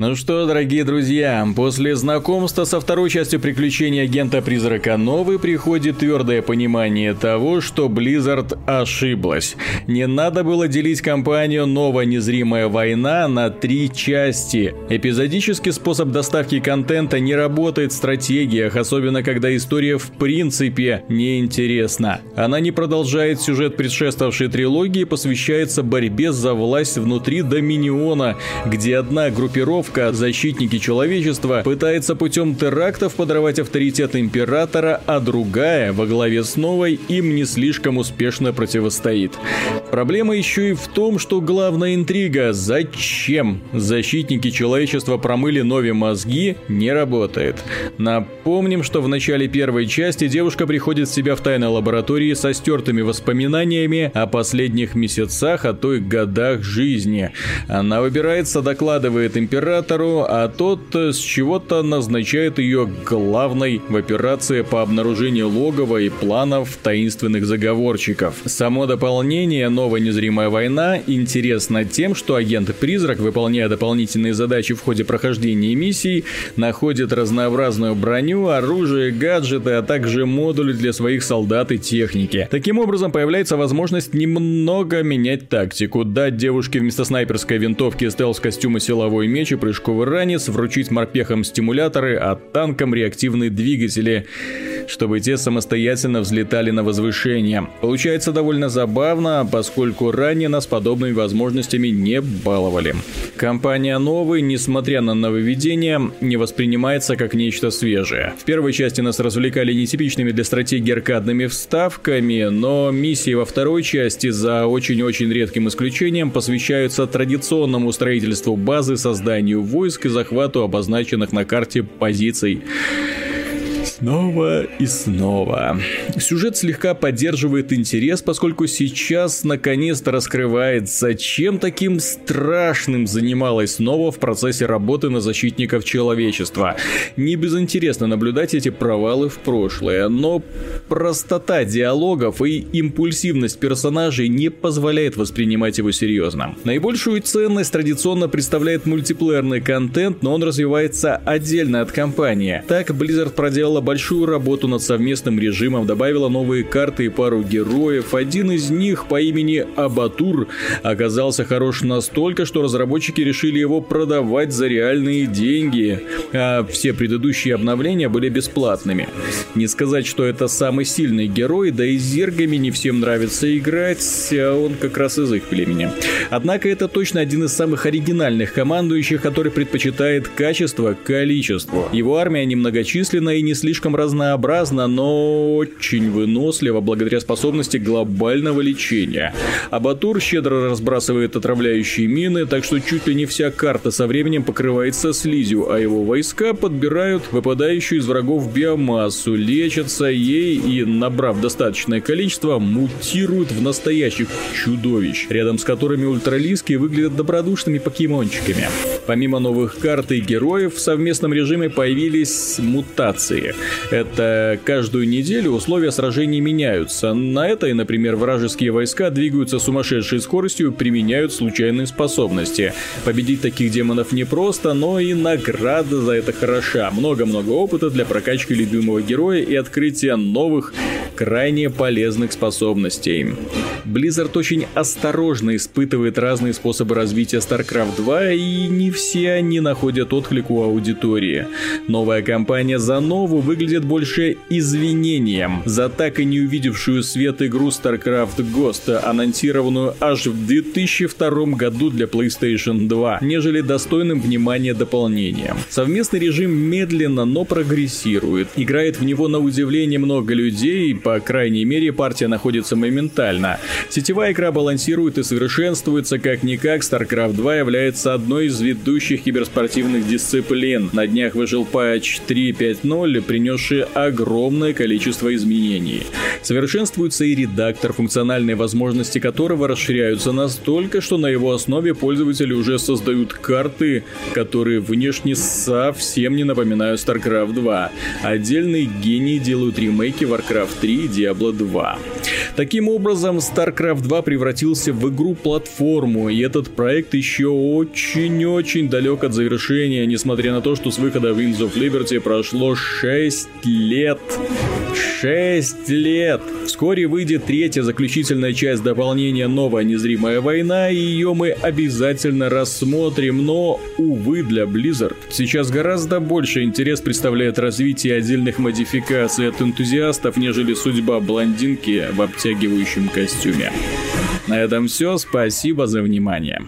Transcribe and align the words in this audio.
Ну 0.00 0.16
что, 0.16 0.46
дорогие 0.46 0.84
друзья, 0.84 1.46
после 1.54 1.94
знакомства 1.94 2.64
со 2.64 2.80
второй 2.80 3.10
частью 3.10 3.38
приключений 3.38 4.02
агента 4.02 4.40
Призрака 4.40 4.96
Новый 4.96 5.38
приходит 5.38 5.98
твердое 5.98 6.40
понимание 6.40 7.12
того, 7.12 7.60
что 7.60 7.86
Blizzard 7.88 8.58
ошиблась. 8.64 9.56
Не 9.86 10.06
надо 10.06 10.42
было 10.42 10.68
делить 10.68 11.02
кампанию 11.02 11.66
«Новая 11.66 12.06
незримая 12.06 12.68
война» 12.68 13.28
на 13.28 13.50
три 13.50 13.92
части. 13.92 14.74
Эпизодический 14.88 15.70
способ 15.70 16.08
доставки 16.08 16.60
контента 16.60 17.20
не 17.20 17.36
работает 17.36 17.92
в 17.92 17.96
стратегиях, 17.96 18.76
особенно 18.76 19.22
когда 19.22 19.54
история 19.54 19.98
в 19.98 20.12
принципе 20.12 21.04
неинтересна. 21.10 22.22
Она 22.36 22.58
не 22.60 22.70
продолжает 22.70 23.42
сюжет 23.42 23.76
предшествовавшей 23.76 24.48
трилогии 24.48 25.02
и 25.02 25.04
посвящается 25.04 25.82
борьбе 25.82 26.32
за 26.32 26.54
власть 26.54 26.96
внутри 26.96 27.42
Доминиона, 27.42 28.38
где 28.64 28.96
одна 28.96 29.28
группировка 29.28 29.89
группировка 29.90 30.12
«Защитники 30.12 30.78
человечества» 30.78 31.62
пытается 31.64 32.14
путем 32.14 32.54
терактов 32.54 33.14
подорвать 33.14 33.58
авторитет 33.58 34.16
императора, 34.16 35.00
а 35.06 35.20
другая, 35.20 35.92
во 35.92 36.06
главе 36.06 36.44
с 36.44 36.56
новой, 36.56 36.98
им 37.08 37.34
не 37.34 37.44
слишком 37.44 37.98
успешно 37.98 38.52
противостоит. 38.52 39.32
Проблема 39.90 40.36
еще 40.36 40.70
и 40.70 40.74
в 40.74 40.86
том, 40.86 41.18
что 41.18 41.40
главная 41.40 41.94
интрига 41.94 42.52
«Зачем?» 42.52 43.60
защитники 43.72 44.50
человечества 44.50 45.16
промыли 45.16 45.62
Нови 45.62 45.90
мозги 45.90 46.56
не 46.68 46.92
работает. 46.92 47.56
Напомним, 47.98 48.84
что 48.84 49.02
в 49.02 49.08
начале 49.08 49.48
первой 49.48 49.86
части 49.86 50.28
девушка 50.28 50.66
приходит 50.66 51.08
в 51.08 51.12
себя 51.12 51.34
в 51.34 51.40
тайной 51.40 51.68
лаборатории 51.68 52.34
со 52.34 52.54
стертыми 52.54 53.00
воспоминаниями 53.00 54.12
о 54.14 54.26
последних 54.26 54.94
месяцах, 54.94 55.64
а 55.64 55.72
то 55.72 55.94
и 55.94 55.98
годах 55.98 56.62
жизни. 56.62 57.32
Она 57.66 58.00
выбирается, 58.00 58.62
докладывает 58.62 59.36
императору, 59.36 60.24
а 60.28 60.48
тот 60.48 60.94
с 60.94 61.16
чего-то 61.16 61.82
назначает 61.82 62.58
ее 62.58 62.88
главной 63.04 63.82
в 63.88 63.96
операции 63.96 64.62
по 64.62 64.82
обнаружению 64.82 65.48
логова 65.48 65.96
и 65.96 66.10
планов 66.10 66.76
таинственных 66.80 67.44
заговорщиков. 67.44 68.36
Само 68.44 68.86
дополнение 68.86 69.68
«Новая 69.80 70.02
незримая 70.02 70.50
война» 70.50 70.98
интересно 71.06 71.86
тем, 71.86 72.14
что 72.14 72.34
агент-призрак, 72.34 73.18
выполняя 73.18 73.66
дополнительные 73.66 74.34
задачи 74.34 74.74
в 74.74 74.82
ходе 74.82 75.06
прохождения 75.06 75.74
миссий, 75.74 76.24
находит 76.56 77.14
разнообразную 77.14 77.94
броню, 77.94 78.48
оружие, 78.48 79.10
гаджеты, 79.10 79.70
а 79.70 79.82
также 79.82 80.26
модули 80.26 80.74
для 80.74 80.92
своих 80.92 81.22
солдат 81.22 81.72
и 81.72 81.78
техники. 81.78 82.46
Таким 82.50 82.78
образом, 82.78 83.10
появляется 83.10 83.56
возможность 83.56 84.12
немного 84.12 85.02
менять 85.02 85.48
тактику, 85.48 86.04
дать 86.04 86.36
девушке 86.36 86.78
вместо 86.80 87.06
снайперской 87.06 87.56
винтовки 87.56 88.04
стелс-костюма 88.04 88.80
силовой 88.80 89.28
меч 89.28 89.50
и 89.52 89.56
прыжковый 89.56 90.06
ранец, 90.06 90.50
вручить 90.50 90.90
морпехам 90.90 91.42
стимуляторы, 91.42 92.16
а 92.16 92.36
танкам 92.36 92.94
реактивные 92.94 93.48
двигатели 93.48 94.26
чтобы 94.88 95.20
те 95.20 95.36
самостоятельно 95.36 96.20
взлетали 96.20 96.70
на 96.70 96.82
возвышение. 96.82 97.66
Получается 97.80 98.32
довольно 98.32 98.68
забавно, 98.68 99.48
поскольку 99.50 100.10
ранее 100.10 100.48
нас 100.48 100.66
подобными 100.66 101.12
возможностями 101.12 101.88
не 101.88 102.20
баловали. 102.20 102.94
Компания 103.36 103.98
новый, 103.98 104.42
несмотря 104.42 105.00
на 105.00 105.14
нововведения, 105.14 106.00
не 106.20 106.36
воспринимается 106.36 107.16
как 107.16 107.34
нечто 107.34 107.70
свежее. 107.70 108.34
В 108.38 108.44
первой 108.44 108.72
части 108.72 109.00
нас 109.00 109.20
развлекали 109.20 109.72
нетипичными 109.72 110.30
для 110.30 110.44
стратегии 110.44 110.92
аркадными 110.92 111.46
вставками, 111.46 112.44
но 112.50 112.90
миссии 112.90 113.34
во 113.34 113.44
второй 113.44 113.82
части, 113.82 114.30
за 114.30 114.66
очень-очень 114.66 115.32
редким 115.32 115.68
исключением, 115.68 116.30
посвящаются 116.30 117.06
традиционному 117.06 117.92
строительству 117.92 118.56
базы, 118.56 118.96
созданию 118.96 119.62
войск 119.62 120.06
и 120.06 120.08
захвату 120.08 120.62
обозначенных 120.62 121.32
на 121.32 121.44
карте 121.44 121.82
позиций. 121.82 122.62
Снова 123.84 124.64
и 124.64 124.86
снова. 124.86 125.78
Сюжет 126.18 126.56
слегка 126.56 126.94
поддерживает 126.94 127.72
интерес, 127.72 128.22
поскольку 128.22 128.66
сейчас 128.66 129.44
наконец-то 129.44 130.10
раскрывается, 130.10 131.14
чем 131.14 131.58
таким 131.58 132.00
страшным 132.00 133.06
занималась 133.06 133.76
снова 133.76 134.10
в 134.10 134.18
процессе 134.18 134.66
работы 134.66 135.08
на 135.10 135.20
защитников 135.20 135.84
человечества. 135.84 136.76
Не 137.16 137.36
безинтересно 137.36 138.06
наблюдать 138.06 138.54
эти 138.54 138.70
провалы 138.70 139.28
в 139.28 139.38
прошлое, 139.38 140.08
но 140.08 140.42
простота 140.88 141.64
диалогов 141.64 142.42
и 142.42 142.58
импульсивность 142.72 143.58
персонажей 143.58 144.28
не 144.28 144.50
позволяет 144.50 145.16
воспринимать 145.16 145.78
его 145.78 145.92
серьезно. 145.92 146.54
Наибольшую 146.64 147.22
ценность 147.22 147.72
традиционно 147.72 148.28
представляет 148.28 148.86
мультиплеерный 148.86 149.60
контент, 149.60 150.22
но 150.22 150.34
он 150.34 150.42
развивается 150.42 151.16
отдельно 151.16 151.80
от 151.80 151.92
кампании. 151.92 152.62
Так 152.68 152.90
Blizzard 152.90 153.34
проделала 153.70 153.80
большую 153.80 154.26
работу 154.26 154.68
над 154.68 154.82
совместным 154.82 155.38
режимом, 155.38 155.86
добавила 155.86 156.28
новые 156.28 156.64
карты 156.64 157.04
и 157.04 157.08
пару 157.08 157.42
героев. 157.42 158.14
Один 158.14 158.50
из 158.50 158.70
них 158.70 159.06
по 159.06 159.20
имени 159.20 159.64
Абатур 159.76 160.48
оказался 160.82 161.44
хорош 161.44 161.82
настолько, 161.82 162.46
что 162.46 162.62
разработчики 162.62 163.20
решили 163.20 163.58
его 163.58 163.80
продавать 163.80 164.52
за 164.52 164.66
реальные 164.66 165.26
деньги, 165.26 166.00
а 166.32 166.64
все 166.64 166.92
предыдущие 166.92 167.54
обновления 167.54 168.08
были 168.08 168.28
бесплатными. 168.28 169.08
Не 169.54 169.68
сказать, 169.68 170.06
что 170.06 170.24
это 170.24 170.48
самый 170.48 170.84
сильный 170.84 171.28
герой, 171.28 171.70
да 171.70 171.84
и 171.84 171.98
с 171.98 172.02
зергами 172.02 172.56
не 172.56 172.70
всем 172.70 173.00
нравится 173.00 173.46
играть, 173.56 174.00
а 174.32 174.54
он 174.54 174.74
как 174.74 174.96
раз 174.98 175.18
из 175.18 175.32
их 175.32 175.44
племени. 175.44 175.90
Однако 176.30 176.68
это 176.68 176.88
точно 176.88 177.20
один 177.20 177.44
из 177.44 177.52
самых 177.52 177.86
оригинальных 177.86 178.52
командующих, 178.52 179.22
который 179.22 179.52
предпочитает 179.52 180.28
качество 180.28 180.96
количеству. 181.04 181.88
Его 181.92 182.16
армия 182.16 182.44
немногочисленна 182.46 183.30
и 183.30 183.42
не 183.42 183.54
слишком 183.60 183.94
разнообразна, 183.94 184.86
но 184.86 185.56
очень 185.56 186.10
вынослива 186.10 186.80
благодаря 186.80 187.20
способности 187.20 187.76
глобального 187.76 188.60
лечения. 188.60 189.34
Абатур 189.70 190.20
щедро 190.20 190.70
разбрасывает 190.70 191.36
отравляющие 191.36 192.06
мины, 192.06 192.46
так 192.46 192.64
что 192.64 192.80
чуть 192.80 193.06
ли 193.06 193.14
не 193.14 193.26
вся 193.26 193.50
карта 193.50 193.90
со 193.90 194.06
временем 194.06 194.42
покрывается 194.42 195.12
слизью, 195.12 195.70
а 195.70 195.78
его 195.78 196.02
войска 196.02 196.54
подбирают 196.54 197.22
выпадающую 197.30 198.00
из 198.00 198.06
врагов 198.06 198.52
биомассу, 198.52 199.34
лечатся 199.34 200.06
ей 200.06 200.56
и, 200.56 200.84
набрав 200.84 201.40
достаточное 201.40 202.00
количество, 202.00 202.58
мутируют 202.58 203.52
в 203.52 203.62
настоящих 203.62 204.28
чудовищ, 204.54 205.26
рядом 205.28 205.58
с 205.58 205.64
которыми 205.64 206.06
ультралиски 206.06 206.74
выглядят 206.74 207.16
добродушными 207.16 207.78
покемончиками. 207.78 208.68
Помимо 209.06 209.38
новых 209.38 209.78
карт 209.78 210.12
и 210.12 210.20
героев, 210.20 210.74
в 210.74 210.80
совместном 210.80 211.34
режиме 211.34 211.68
появились 211.68 212.58
мутации. 212.58 213.49
Это 213.90 214.58
каждую 214.64 215.08
неделю 215.08 215.50
условия 215.50 215.90
сражений 215.90 216.40
меняются. 216.40 217.14
На 217.14 217.48
этой, 217.48 217.72
например, 217.72 218.16
вражеские 218.16 218.70
войска 218.70 219.10
двигаются 219.10 219.58
сумасшедшей 219.58 220.20
скоростью 220.20 220.72
применяют 220.72 221.32
случайные 221.32 221.86
способности. 221.86 222.72
Победить 223.04 223.42
таких 223.42 223.70
демонов 223.70 224.12
непросто, 224.12 224.74
но 224.74 225.00
и 225.00 225.14
награда 225.14 226.00
за 226.00 226.12
это 226.12 226.32
хороша. 226.32 226.90
Много-много 226.90 227.50
опыта 227.50 227.90
для 227.90 228.04
прокачки 228.04 228.54
любимого 228.54 229.02
героя 229.02 229.40
и 229.40 229.54
открытия 229.54 230.16
новых, 230.16 230.72
крайне 231.16 231.70
полезных 231.70 232.32
способностей. 232.32 233.34
Blizzard 233.84 234.36
очень 234.38 234.66
осторожно 234.74 235.56
испытывает 235.56 236.18
разные 236.18 236.52
способы 236.52 236.94
развития 236.94 237.38
StarCraft 237.38 237.96
2, 237.96 238.32
и 238.32 238.68
не 238.68 238.90
все 238.90 239.32
они 239.32 239.60
находят 239.60 240.12
отклик 240.12 240.50
у 240.50 240.62
аудитории. 240.62 241.46
Новая 241.88 242.22
кампания 242.22 242.78
за 242.78 243.00
новую 243.00 243.39
выглядит 243.40 243.84
больше 243.84 244.36
извинением 244.48 245.62
за 245.64 245.88
так 245.88 246.20
и 246.20 246.24
не 246.24 246.40
увидевшую 246.40 247.02
свет 247.02 247.42
игру 247.42 247.68
StarCraft 247.68 248.38
Ghost, 248.54 248.94
анонсированную 248.96 249.94
аж 250.00 250.26
в 250.26 250.46
2002 250.46 251.56
году 251.56 251.90
для 251.90 252.06
PlayStation 252.06 252.88
2, 252.88 253.18
нежели 253.22 253.60
достойным 253.60 254.20
внимания 254.20 254.74
дополнением. 254.74 255.56
Совместный 255.68 256.20
режим 256.20 256.52
медленно, 256.52 257.24
но 257.24 257.44
прогрессирует. 257.44 258.48
Играет 258.56 258.98
в 258.98 259.04
него 259.04 259.28
на 259.28 259.38
удивление 259.38 259.98
много 259.98 260.34
людей, 260.34 260.94
по 260.94 261.20
крайней 261.20 261.64
мере 261.64 261.92
партия 261.92 262.28
находится 262.28 262.76
моментально. 262.76 263.58
Сетевая 263.88 264.32
игра 264.32 264.52
балансирует 264.52 265.18
и 265.18 265.22
совершенствуется 265.22 266.18
как-никак, 266.18 266.82
StarCraft 266.82 267.34
2 267.34 267.56
является 267.56 268.14
одной 268.14 268.46
из 268.46 268.60
ведущих 268.60 269.22
киберспортивных 269.22 270.06
дисциплин. 270.06 270.90
На 270.92 271.06
днях 271.06 271.34
вышел 271.34 271.64
патч 271.64 272.20
3.5.0, 272.28 273.22
принесший 273.30 273.82
огромное 273.82 274.72
количество 274.72 275.32
изменений. 275.32 276.02
Совершенствуется 276.42 277.24
и 277.24 277.36
редактор, 277.36 277.92
функциональные 277.92 278.56
возможности 278.56 279.20
которого 279.20 279.68
расширяются 279.68 280.32
настолько, 280.32 281.00
что 281.00 281.16
на 281.16 281.28
его 281.28 281.52
основе 281.52 281.94
пользователи 281.94 282.52
уже 282.52 282.80
создают 282.80 283.32
карты, 283.32 284.02
которые 284.34 284.80
внешне 284.80 285.36
совсем 285.36 286.34
не 286.34 286.42
напоминают 286.42 286.98
StarCraft 286.98 287.52
2. 287.52 287.92
Отдельные 288.24 288.86
гении 288.86 289.38
делают 289.38 289.78
ремейки 289.78 290.24
Warcraft 290.24 290.80
3 290.80 290.94
и 290.94 291.06
Diablo 291.06 291.52
2. 291.52 291.98
Таким 292.56 292.88
образом, 292.88 293.38
StarCraft 293.38 294.02
2 294.02 294.22
превратился 294.22 294.92
в 294.92 295.08
игру-платформу, 295.08 296.28
и 296.28 296.40
этот 296.40 296.70
проект 296.70 297.14
еще 297.14 297.48
очень-очень 297.48 298.88
далек 298.88 299.24
от 299.24 299.32
завершения, 299.32 300.06
несмотря 300.06 300.52
на 300.52 300.60
то, 300.60 300.76
что 300.76 300.90
с 300.90 300.98
выхода 300.98 301.30
Wings 301.30 301.58
of 301.58 301.74
Liberty 301.74 302.20
прошло 302.20 302.74
6 302.74 303.48
лет. 303.64 304.18
6 305.20 305.88
лет! 305.88 306.40
Вскоре 306.66 307.06
выйдет 307.06 307.44
третья 307.44 307.82
заключительная 307.82 308.52
часть 308.52 308.82
дополнения 308.82 309.48
«Новая 309.48 309.84
незримая 309.84 310.40
война», 310.40 310.90
и 310.90 310.96
ее 310.96 311.34
мы 311.34 311.50
обязательно 311.50 312.48
рассмотрим, 312.48 313.44
но, 313.44 313.80
увы, 313.98 314.42
для 314.42 314.64
Blizzard 314.64 315.16
сейчас 315.30 315.70
гораздо 315.70 316.20
больше 316.20 316.62
интерес 316.62 317.00
представляет 317.00 317.58
развитие 317.58 318.14
отдельных 318.16 318.58
модификаций 318.58 319.48
от 319.48 319.60
энтузиастов, 319.60 320.36
нежели 320.36 320.74
судьба 320.74 321.20
блондинки 321.20 322.06
в 322.12 322.22
обтягивающем 322.40 323.10
костюме. 323.10 323.70
На 324.46 324.58
этом 324.58 324.86
все, 324.86 325.18
спасибо 325.18 325.86
за 325.86 326.00
внимание. 326.00 326.62